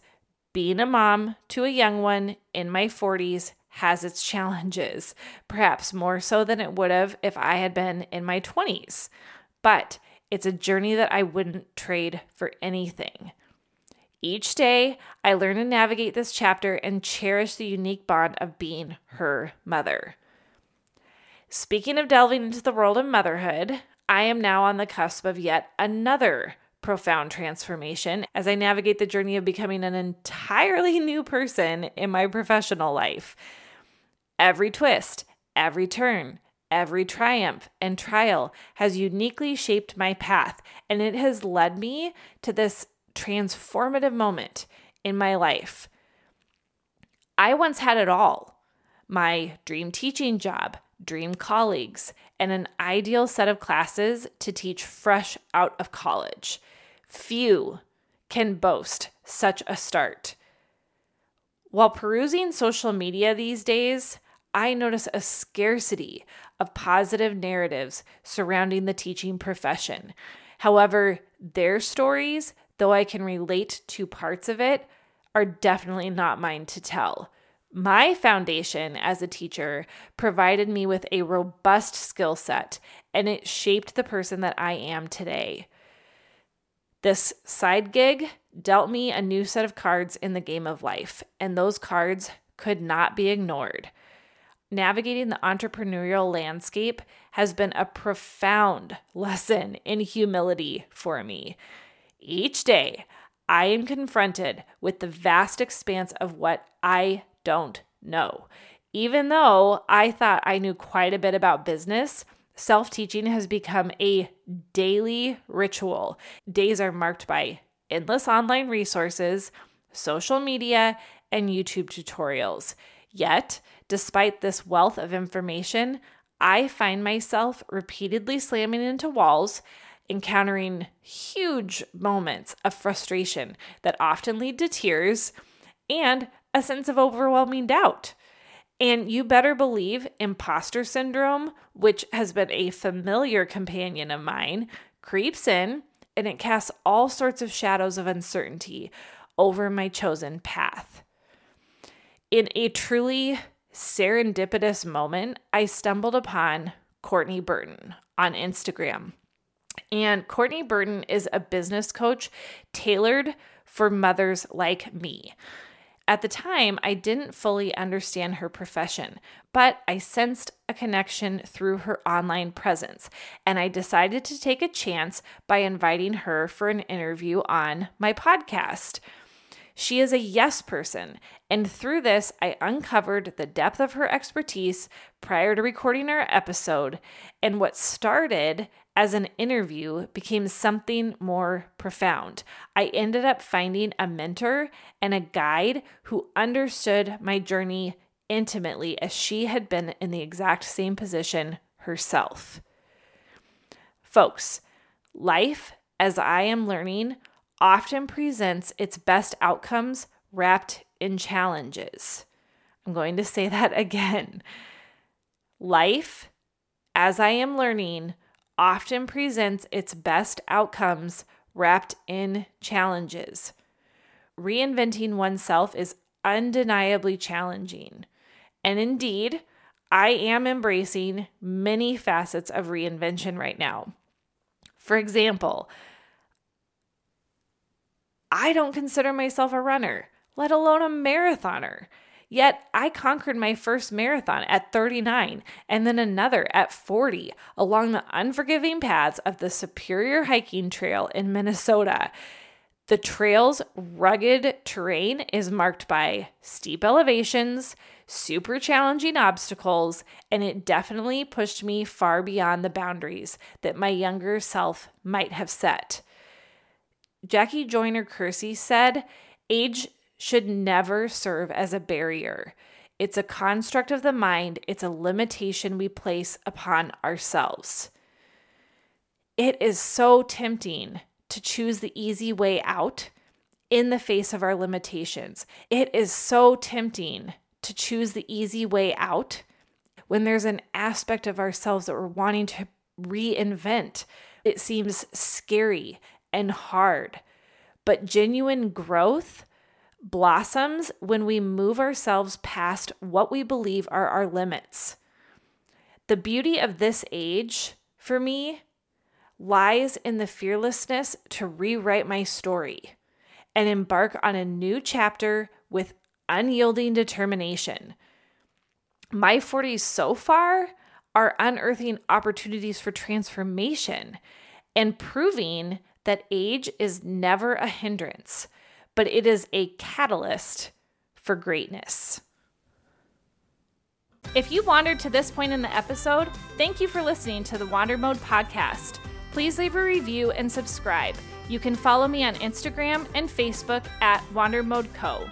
being 0.54 0.80
a 0.80 0.86
mom 0.86 1.36
to 1.50 1.66
a 1.66 1.70
young 1.70 2.02
one 2.02 2.38
in 2.54 2.70
my 2.70 2.86
40s 2.88 3.52
has 3.68 4.04
its 4.04 4.24
challenges, 4.24 5.14
perhaps 5.48 5.94
more 5.94 6.20
so 6.20 6.44
than 6.44 6.62
it 6.62 6.74
would 6.74 6.92
have 6.92 7.18
if 7.22 7.38
I 7.38 7.56
had 7.56 7.74
been 7.74 8.04
in 8.12 8.24
my 8.24 8.40
20s. 8.40 9.10
But 9.62 10.00
it's 10.32 10.46
a 10.46 10.52
journey 10.52 10.96
that 10.96 11.14
I 11.14 11.24
wouldn't 11.24 11.76
trade 11.76 12.22
for 12.34 12.52
anything. 12.62 13.32
Each 14.22 14.56
day, 14.56 14.98
I 15.24 15.34
learn 15.34 15.58
to 15.58 15.64
navigate 15.64 16.14
this 16.16 16.32
chapter 16.32 16.76
and 16.76 17.04
cherish 17.04 17.56
the 17.56 17.66
unique 17.66 18.08
bond 18.08 18.36
of 18.40 18.58
being 18.58 18.98
her 19.08 19.54
mother. 19.64 20.16
Speaking 21.50 21.98
of 21.98 22.08
delving 22.08 22.44
into 22.44 22.62
the 22.62 22.72
world 22.72 22.98
of 22.98 23.06
motherhood, 23.06 23.82
I 24.10 24.24
am 24.24 24.42
now 24.42 24.64
on 24.64 24.78
the 24.78 24.86
cusp 24.86 25.26
of 25.26 25.38
yet 25.38 25.70
another 25.78 26.56
profound 26.86 27.32
transformation 27.32 28.28
as 28.36 28.48
I 28.48 28.54
navigate 28.54 29.00
the 29.00 29.08
journey 29.08 29.38
of 29.38 29.44
becoming 29.44 29.84
an 29.84 29.96
entirely 29.96 31.00
new 31.12 31.24
person 31.24 31.86
in 31.96 32.12
my 32.12 32.28
professional 32.28 32.94
life. 32.94 33.36
Every 34.38 34.70
twist, 34.70 35.26
every 35.56 35.88
turn, 35.88 36.38
every 36.70 37.04
triumph 37.04 37.70
and 37.82 37.98
trial 37.98 38.54
has 38.76 38.98
uniquely 38.98 39.56
shaped 39.56 39.98
my 39.98 40.14
path, 40.14 40.62
and 40.88 41.02
it 41.02 41.16
has 41.16 41.44
led 41.44 41.80
me 41.80 42.14
to 42.44 42.54
this 42.54 42.86
transformative 43.16 44.14
moment 44.14 44.68
in 45.04 45.18
my 45.18 45.34
life. 45.34 45.90
I 47.36 47.56
once 47.56 47.80
had 47.80 47.98
it 47.98 48.08
all 48.08 48.62
my 49.08 49.58
dream 49.66 49.92
teaching 49.92 50.38
job, 50.38 50.78
dream 51.04 51.34
colleagues, 51.34 52.14
and 52.40 52.52
an 52.52 52.68
ideal 52.80 53.26
set 53.26 53.48
of 53.48 53.60
classes 53.60 54.28
to 54.38 54.52
teach 54.52 54.84
fresh 54.84 55.36
out 55.52 55.76
of 55.80 55.92
college. 55.92 56.62
Few 57.16 57.80
can 58.30 58.56
boast 58.56 59.10
such 59.24 59.64
a 59.66 59.76
start. 59.76 60.36
While 61.72 61.90
perusing 61.90 62.52
social 62.52 62.94
media 62.94 63.34
these 63.34 63.64
days, 63.64 64.20
I 64.54 64.74
notice 64.74 65.08
a 65.12 65.22
scarcity 65.22 66.26
of 66.60 66.76
positive 66.76 67.36
narratives 67.36 68.04
surrounding 68.22 68.86
the 68.86 68.94
teaching 68.94 69.40
profession. 69.40 70.14
However, 70.60 71.20
their 71.40 71.80
stories, 71.80 72.54
though 72.78 72.94
I 72.94 73.06
can 73.06 73.24
relate 73.24 73.82
to 73.88 74.06
parts 74.06 74.48
of 74.48 74.62
it, 74.62 74.86
are 75.34 75.46
definitely 75.46 76.10
not 76.10 76.40
mine 76.40 76.66
to 76.68 76.82
tell. 76.82 77.32
My 77.74 78.14
foundation 78.14 78.98
as 78.98 79.22
a 79.22 79.28
teacher 79.28 79.88
provided 80.16 80.70
me 80.70 80.86
with 80.86 81.06
a 81.12 81.24
robust 81.24 81.96
skill 81.96 82.36
set, 82.36 82.80
and 83.14 83.28
it 83.28 83.48
shaped 83.48 83.96
the 83.96 84.04
person 84.04 84.42
that 84.42 84.56
I 84.60 84.74
am 84.74 85.08
today. 85.08 85.68
This 87.06 87.34
side 87.44 87.92
gig 87.92 88.30
dealt 88.60 88.90
me 88.90 89.12
a 89.12 89.22
new 89.22 89.46
set 89.46 89.64
of 89.64 89.76
cards 89.76 90.16
in 90.18 90.34
the 90.34 90.42
game 90.42 90.66
of 90.66 90.82
life, 90.84 91.24
and 91.40 91.56
those 91.56 91.78
cards 91.78 92.32
could 92.58 92.82
not 92.82 93.16
be 93.16 93.30
ignored 93.30 93.92
navigating 94.72 95.30
the 95.30 95.40
entrepreneurial 95.42 96.32
landscape 96.32 97.02
has 97.32 97.54
been 97.54 97.74
a 97.76 97.86
profound 97.86 98.98
lesson 99.14 99.76
in 99.86 100.00
humility 100.00 100.86
for 100.90 101.24
me. 101.24 101.58
Each 102.20 102.64
day, 102.64 103.06
I 103.48 103.66
am 103.66 103.86
confronted 103.86 104.64
with 104.82 105.00
the 105.00 105.08
vast 105.08 105.62
expanse 105.62 106.14
of 106.20 106.34
what 106.34 106.66
I 106.82 107.24
don't 107.44 107.82
know. 108.02 108.48
Even 108.94 109.30
though 109.30 109.84
I 109.88 110.12
thought 110.12 110.44
I 110.46 110.58
knew 110.58 110.74
quite 110.74 111.14
a 111.14 111.20
bit 111.20 111.36
about 111.36 111.66
business, 111.66 112.26
self 112.56 112.90
teaching 112.90 113.26
has 113.28 113.48
become 113.48 113.92
a 114.00 114.30
daily 114.74 115.38
ritual. 115.48 116.20
Days 116.52 116.82
are 116.82 116.92
marked 116.92 117.28
by 117.28 117.60
endless 117.90 118.28
online 118.28 118.68
resources, 118.68 119.52
social 119.92 120.40
media, 120.40 120.98
and 121.32 121.50
YouTube 121.50 121.88
tutorials. 121.88 122.76
Yet, 123.12 123.62
despite 123.88 124.42
this 124.42 124.66
wealth 124.66 124.98
of 124.98 125.14
information, 125.14 126.00
I 126.40 126.68
find 126.68 127.04
myself 127.04 127.64
repeatedly 127.72 128.40
slamming 128.40 128.82
into 128.82 129.10
walls, 129.10 129.62
encountering 130.10 130.88
huge 131.02 131.84
moments 131.98 132.56
of 132.64 132.74
frustration 132.74 133.56
that 133.84 133.96
often 134.00 134.38
lead 134.38 134.60
to 134.60 134.68
tears 134.68 135.34
and 135.90 136.28
a 136.54 136.62
sense 136.62 136.90
of 136.90 136.98
overwhelming 136.98 137.68
doubt. 137.68 138.14
And 138.80 139.10
you 139.10 139.24
better 139.24 139.56
believe 139.56 140.08
imposter 140.20 140.84
syndrome, 140.84 141.52
which 141.74 142.06
has 142.12 142.34
been 142.34 142.52
a 142.52 142.72
familiar 142.72 143.46
companion 143.46 144.12
of 144.12 144.22
mine, 144.22 144.68
creeps 145.02 145.48
in 145.48 145.84
and 146.18 146.28
it 146.28 146.40
casts 146.40 146.72
all 146.86 147.10
sorts 147.10 147.42
of 147.42 147.52
shadows 147.52 147.98
of 147.98 148.08
uncertainty 148.08 148.92
over 149.38 149.70
my 149.70 149.88
chosen 149.88 150.40
path 150.40 151.04
in 152.36 152.50
a 152.56 152.70
truly 152.70 153.40
serendipitous 153.74 154.86
moment, 154.86 155.40
I 155.54 155.66
stumbled 155.66 156.16
upon 156.16 156.74
Courtney 157.02 157.40
Burton 157.40 157.96
on 158.18 158.34
Instagram. 158.34 159.14
And 159.92 160.28
Courtney 160.28 160.64
Burton 160.64 161.04
is 161.04 161.30
a 161.32 161.40
business 161.40 161.92
coach 161.92 162.30
tailored 162.74 163.36
for 163.64 163.90
mothers 163.90 164.46
like 164.52 164.94
me. 164.94 165.34
At 166.08 166.22
the 166.22 166.28
time, 166.28 166.78
I 166.84 166.94
didn't 166.94 167.34
fully 167.34 167.76
understand 167.76 168.36
her 168.36 168.48
profession, 168.48 169.20
but 169.54 169.82
I 169.88 169.98
sensed 169.98 170.52
a 170.70 170.74
connection 170.74 171.42
through 171.46 171.80
her 171.80 172.08
online 172.08 172.52
presence, 172.52 173.10
and 173.44 173.58
I 173.58 173.70
decided 173.70 174.24
to 174.26 174.40
take 174.40 174.62
a 174.62 174.68
chance 174.68 175.24
by 175.48 175.58
inviting 175.58 176.14
her 176.14 176.48
for 176.48 176.70
an 176.70 176.82
interview 176.82 177.42
on 177.48 177.88
my 177.98 178.14
podcast. 178.14 179.00
She 179.74 180.00
is 180.00 180.14
a 180.14 180.20
yes 180.20 180.62
person, 180.62 181.20
and 181.50 181.70
through 181.70 182.02
this, 182.02 182.32
I 182.40 182.56
uncovered 182.62 183.34
the 183.36 183.48
depth 183.48 183.80
of 183.80 183.94
her 183.94 184.10
expertise 184.10 184.88
prior 185.22 185.56
to 185.56 185.62
recording 185.62 186.10
our 186.10 186.28
episode, 186.30 187.00
and 187.42 187.60
what 187.60 187.76
started 187.76 188.68
as 188.96 189.14
an 189.14 189.28
interview 189.38 190.08
became 190.14 190.48
something 190.48 191.16
more 191.20 191.66
profound. 191.78 192.44
I 192.76 192.86
ended 192.88 193.26
up 193.26 193.42
finding 193.42 193.94
a 194.00 194.08
mentor 194.08 194.70
and 195.02 195.14
a 195.14 195.20
guide 195.20 195.84
who 196.04 196.30
understood 196.36 197.18
my 197.20 197.40
journey 197.40 197.98
intimately 198.30 199.00
as 199.02 199.14
she 199.14 199.46
had 199.46 199.68
been 199.70 199.94
in 200.00 200.12
the 200.12 200.22
exact 200.22 200.64
same 200.64 200.96
position 200.96 201.60
herself. 201.80 202.62
Folks, 204.02 204.62
life, 205.14 205.74
as 206.00 206.18
I 206.18 206.42
am 206.44 206.68
learning, 206.68 207.18
often 207.60 208.08
presents 208.08 208.74
its 208.78 208.98
best 208.98 209.36
outcomes 209.42 210.08
wrapped 210.32 210.84
in 211.00 211.18
challenges. 211.18 212.26
I'm 212.86 212.94
going 212.94 213.18
to 213.18 213.26
say 213.26 213.50
that 213.50 213.78
again. 213.78 214.42
Life, 215.60 216.30
as 216.94 217.20
I 217.20 217.30
am 217.30 217.58
learning, 217.58 218.14
often 218.58 219.08
presents 219.08 219.66
its 219.72 219.94
best 219.94 220.42
outcomes 220.48 221.26
wrapped 221.54 221.96
in 222.08 222.46
challenges. 222.60 223.54
Reinventing 224.40 225.16
oneself 225.16 225.76
is 225.76 225.96
undeniably 226.24 227.18
challenging. 227.18 228.06
And 228.64 228.80
indeed, 228.80 229.42
I 229.92 230.10
am 230.10 230.48
embracing 230.48 231.28
many 231.40 231.96
facets 231.96 232.50
of 232.50 232.68
reinvention 232.68 233.38
right 233.38 233.58
now. 233.58 233.94
For 234.78 234.98
example, 234.98 235.70
I 238.32 238.54
don't 238.54 238.74
consider 238.74 239.14
myself 239.14 239.54
a 239.54 239.62
runner, 239.62 240.10
let 240.36 240.52
alone 240.52 240.82
a 240.82 240.90
marathoner. 240.90 241.88
Yet 242.30 242.62
I 242.74 242.90
conquered 242.90 243.38
my 243.38 243.56
first 243.56 243.92
marathon 243.92 244.44
at 244.46 244.72
39 244.72 245.44
and 245.70 245.86
then 245.86 246.00
another 246.00 246.48
at 246.54 246.72
40 246.72 247.32
along 247.58 247.92
the 247.92 248.04
unforgiving 248.12 248.80
paths 248.80 249.20
of 249.20 249.38
the 249.38 249.50
Superior 249.50 250.24
Hiking 250.24 250.70
Trail 250.70 251.10
in 251.14 251.32
Minnesota. 251.32 252.12
The 252.88 252.98
trail's 252.98 253.62
rugged 253.76 254.58
terrain 254.64 255.22
is 255.34 255.50
marked 255.50 255.88
by 255.88 256.30
steep 256.42 256.84
elevations, 256.84 257.76
super 258.06 258.60
challenging 258.60 259.18
obstacles, 259.18 260.04
and 260.32 260.44
it 260.44 260.66
definitely 260.66 261.26
pushed 261.26 261.64
me 261.64 261.84
far 261.84 262.22
beyond 262.22 262.64
the 262.64 262.70
boundaries 262.70 263.40
that 263.62 263.76
my 263.76 263.88
younger 263.88 264.40
self 264.40 264.90
might 265.04 265.32
have 265.32 265.50
set. 265.50 266.02
Jackie 267.26 267.66
Joyner 267.66 268.06
Kersee 268.06 268.56
said, 268.56 269.04
Age 269.50 269.88
should 270.18 270.48
never 270.48 271.08
serve 271.08 271.52
as 271.52 271.74
a 271.74 271.80
barrier. 271.80 272.54
It's 272.98 273.18
a 273.18 273.24
construct 273.24 273.92
of 273.92 274.02
the 274.02 274.14
mind, 274.14 274.60
it's 274.68 274.84
a 274.84 274.90
limitation 274.90 275.78
we 275.78 275.90
place 275.90 276.38
upon 276.46 276.92
ourselves. 277.04 277.92
It 279.38 279.62
is 279.62 279.78
so 279.80 280.22
tempting 280.22 281.02
to 281.30 281.42
choose 281.42 281.80
the 281.80 281.92
easy 281.94 282.32
way 282.32 282.62
out 282.64 283.10
in 283.70 283.90
the 283.90 284.00
face 284.00 284.34
of 284.34 284.44
our 284.44 284.56
limitations. 284.56 285.46
It 285.70 285.94
is 285.94 286.12
so 286.12 286.56
tempting 286.56 287.34
to 287.62 287.74
choose 287.74 288.14
the 288.14 288.26
easy 288.34 288.66
way 288.66 288.96
out 288.96 289.44
when 290.08 290.24
there's 290.24 290.46
an 290.46 290.62
aspect 290.74 291.28
of 291.28 291.40
ourselves 291.40 291.88
that 291.88 291.94
we're 291.94 292.08
wanting 292.08 292.46
to 292.46 292.68
reinvent. 293.02 294.06
It 294.44 294.62
seems 294.62 295.06
scary 295.12 296.00
and 296.32 296.52
hard. 296.52 297.20
But 297.84 298.06
genuine 298.06 298.70
growth 298.70 299.46
blossoms 300.06 300.92
when 301.00 301.26
we 301.26 301.40
move 301.40 301.80
ourselves 301.80 302.38
past 302.38 302.92
what 303.00 303.32
we 303.32 303.42
believe 303.42 303.88
are 303.92 304.08
our 304.08 304.28
limits. 304.28 304.98
The 306.08 306.16
beauty 306.16 306.60
of 306.60 306.78
this 306.78 307.04
age, 307.12 307.74
for 307.98 308.20
me, 308.20 308.62
lies 309.40 309.98
in 309.98 310.18
the 310.18 310.28
fearlessness 310.28 311.16
to 311.30 311.48
rewrite 311.48 312.08
my 312.08 312.24
story 312.24 312.82
and 313.56 313.68
embark 313.68 314.18
on 314.22 314.36
a 314.36 314.46
new 314.46 314.80
chapter 314.80 315.50
with 315.70 315.96
unyielding 316.30 316.94
determination. 316.94 317.96
My 319.12 319.38
40s 319.38 319.80
so 319.80 320.14
far 320.14 320.68
are 321.16 321.36
unearthing 321.40 321.98
opportunities 322.10 322.80
for 322.80 322.92
transformation 322.92 324.20
and 324.76 325.00
proving 325.00 325.80
that 326.04 326.26
age 326.30 326.70
is 326.78 327.04
never 327.04 327.56
a 327.56 327.68
hindrance, 327.68 328.48
but 328.96 329.08
it 329.08 329.28
is 329.28 329.48
a 329.54 329.68
catalyst 329.78 330.72
for 331.16 331.36
greatness. 331.36 332.22
If 334.34 334.52
you 334.52 334.64
wandered 334.64 335.00
to 335.02 335.10
this 335.10 335.32
point 335.32 335.52
in 335.52 335.62
the 335.62 335.74
episode, 335.74 336.30
thank 336.58 336.82
you 336.82 336.88
for 336.88 337.02
listening 337.02 337.44
to 337.46 337.58
the 337.58 337.66
Wander 337.68 337.98
Mode 337.98 338.18
podcast. 338.18 339.00
Please 339.32 339.60
leave 339.60 339.76
a 339.76 339.84
review 339.84 340.32
and 340.32 340.52
subscribe. 340.52 341.16
You 341.48 341.60
can 341.60 341.76
follow 341.76 342.08
me 342.08 342.24
on 342.24 342.36
Instagram 342.36 343.08
and 343.14 343.30
Facebook 343.30 343.86
at 344.02 344.24
Wander 344.34 344.64
Mode 344.64 344.92
Co. 344.94 345.30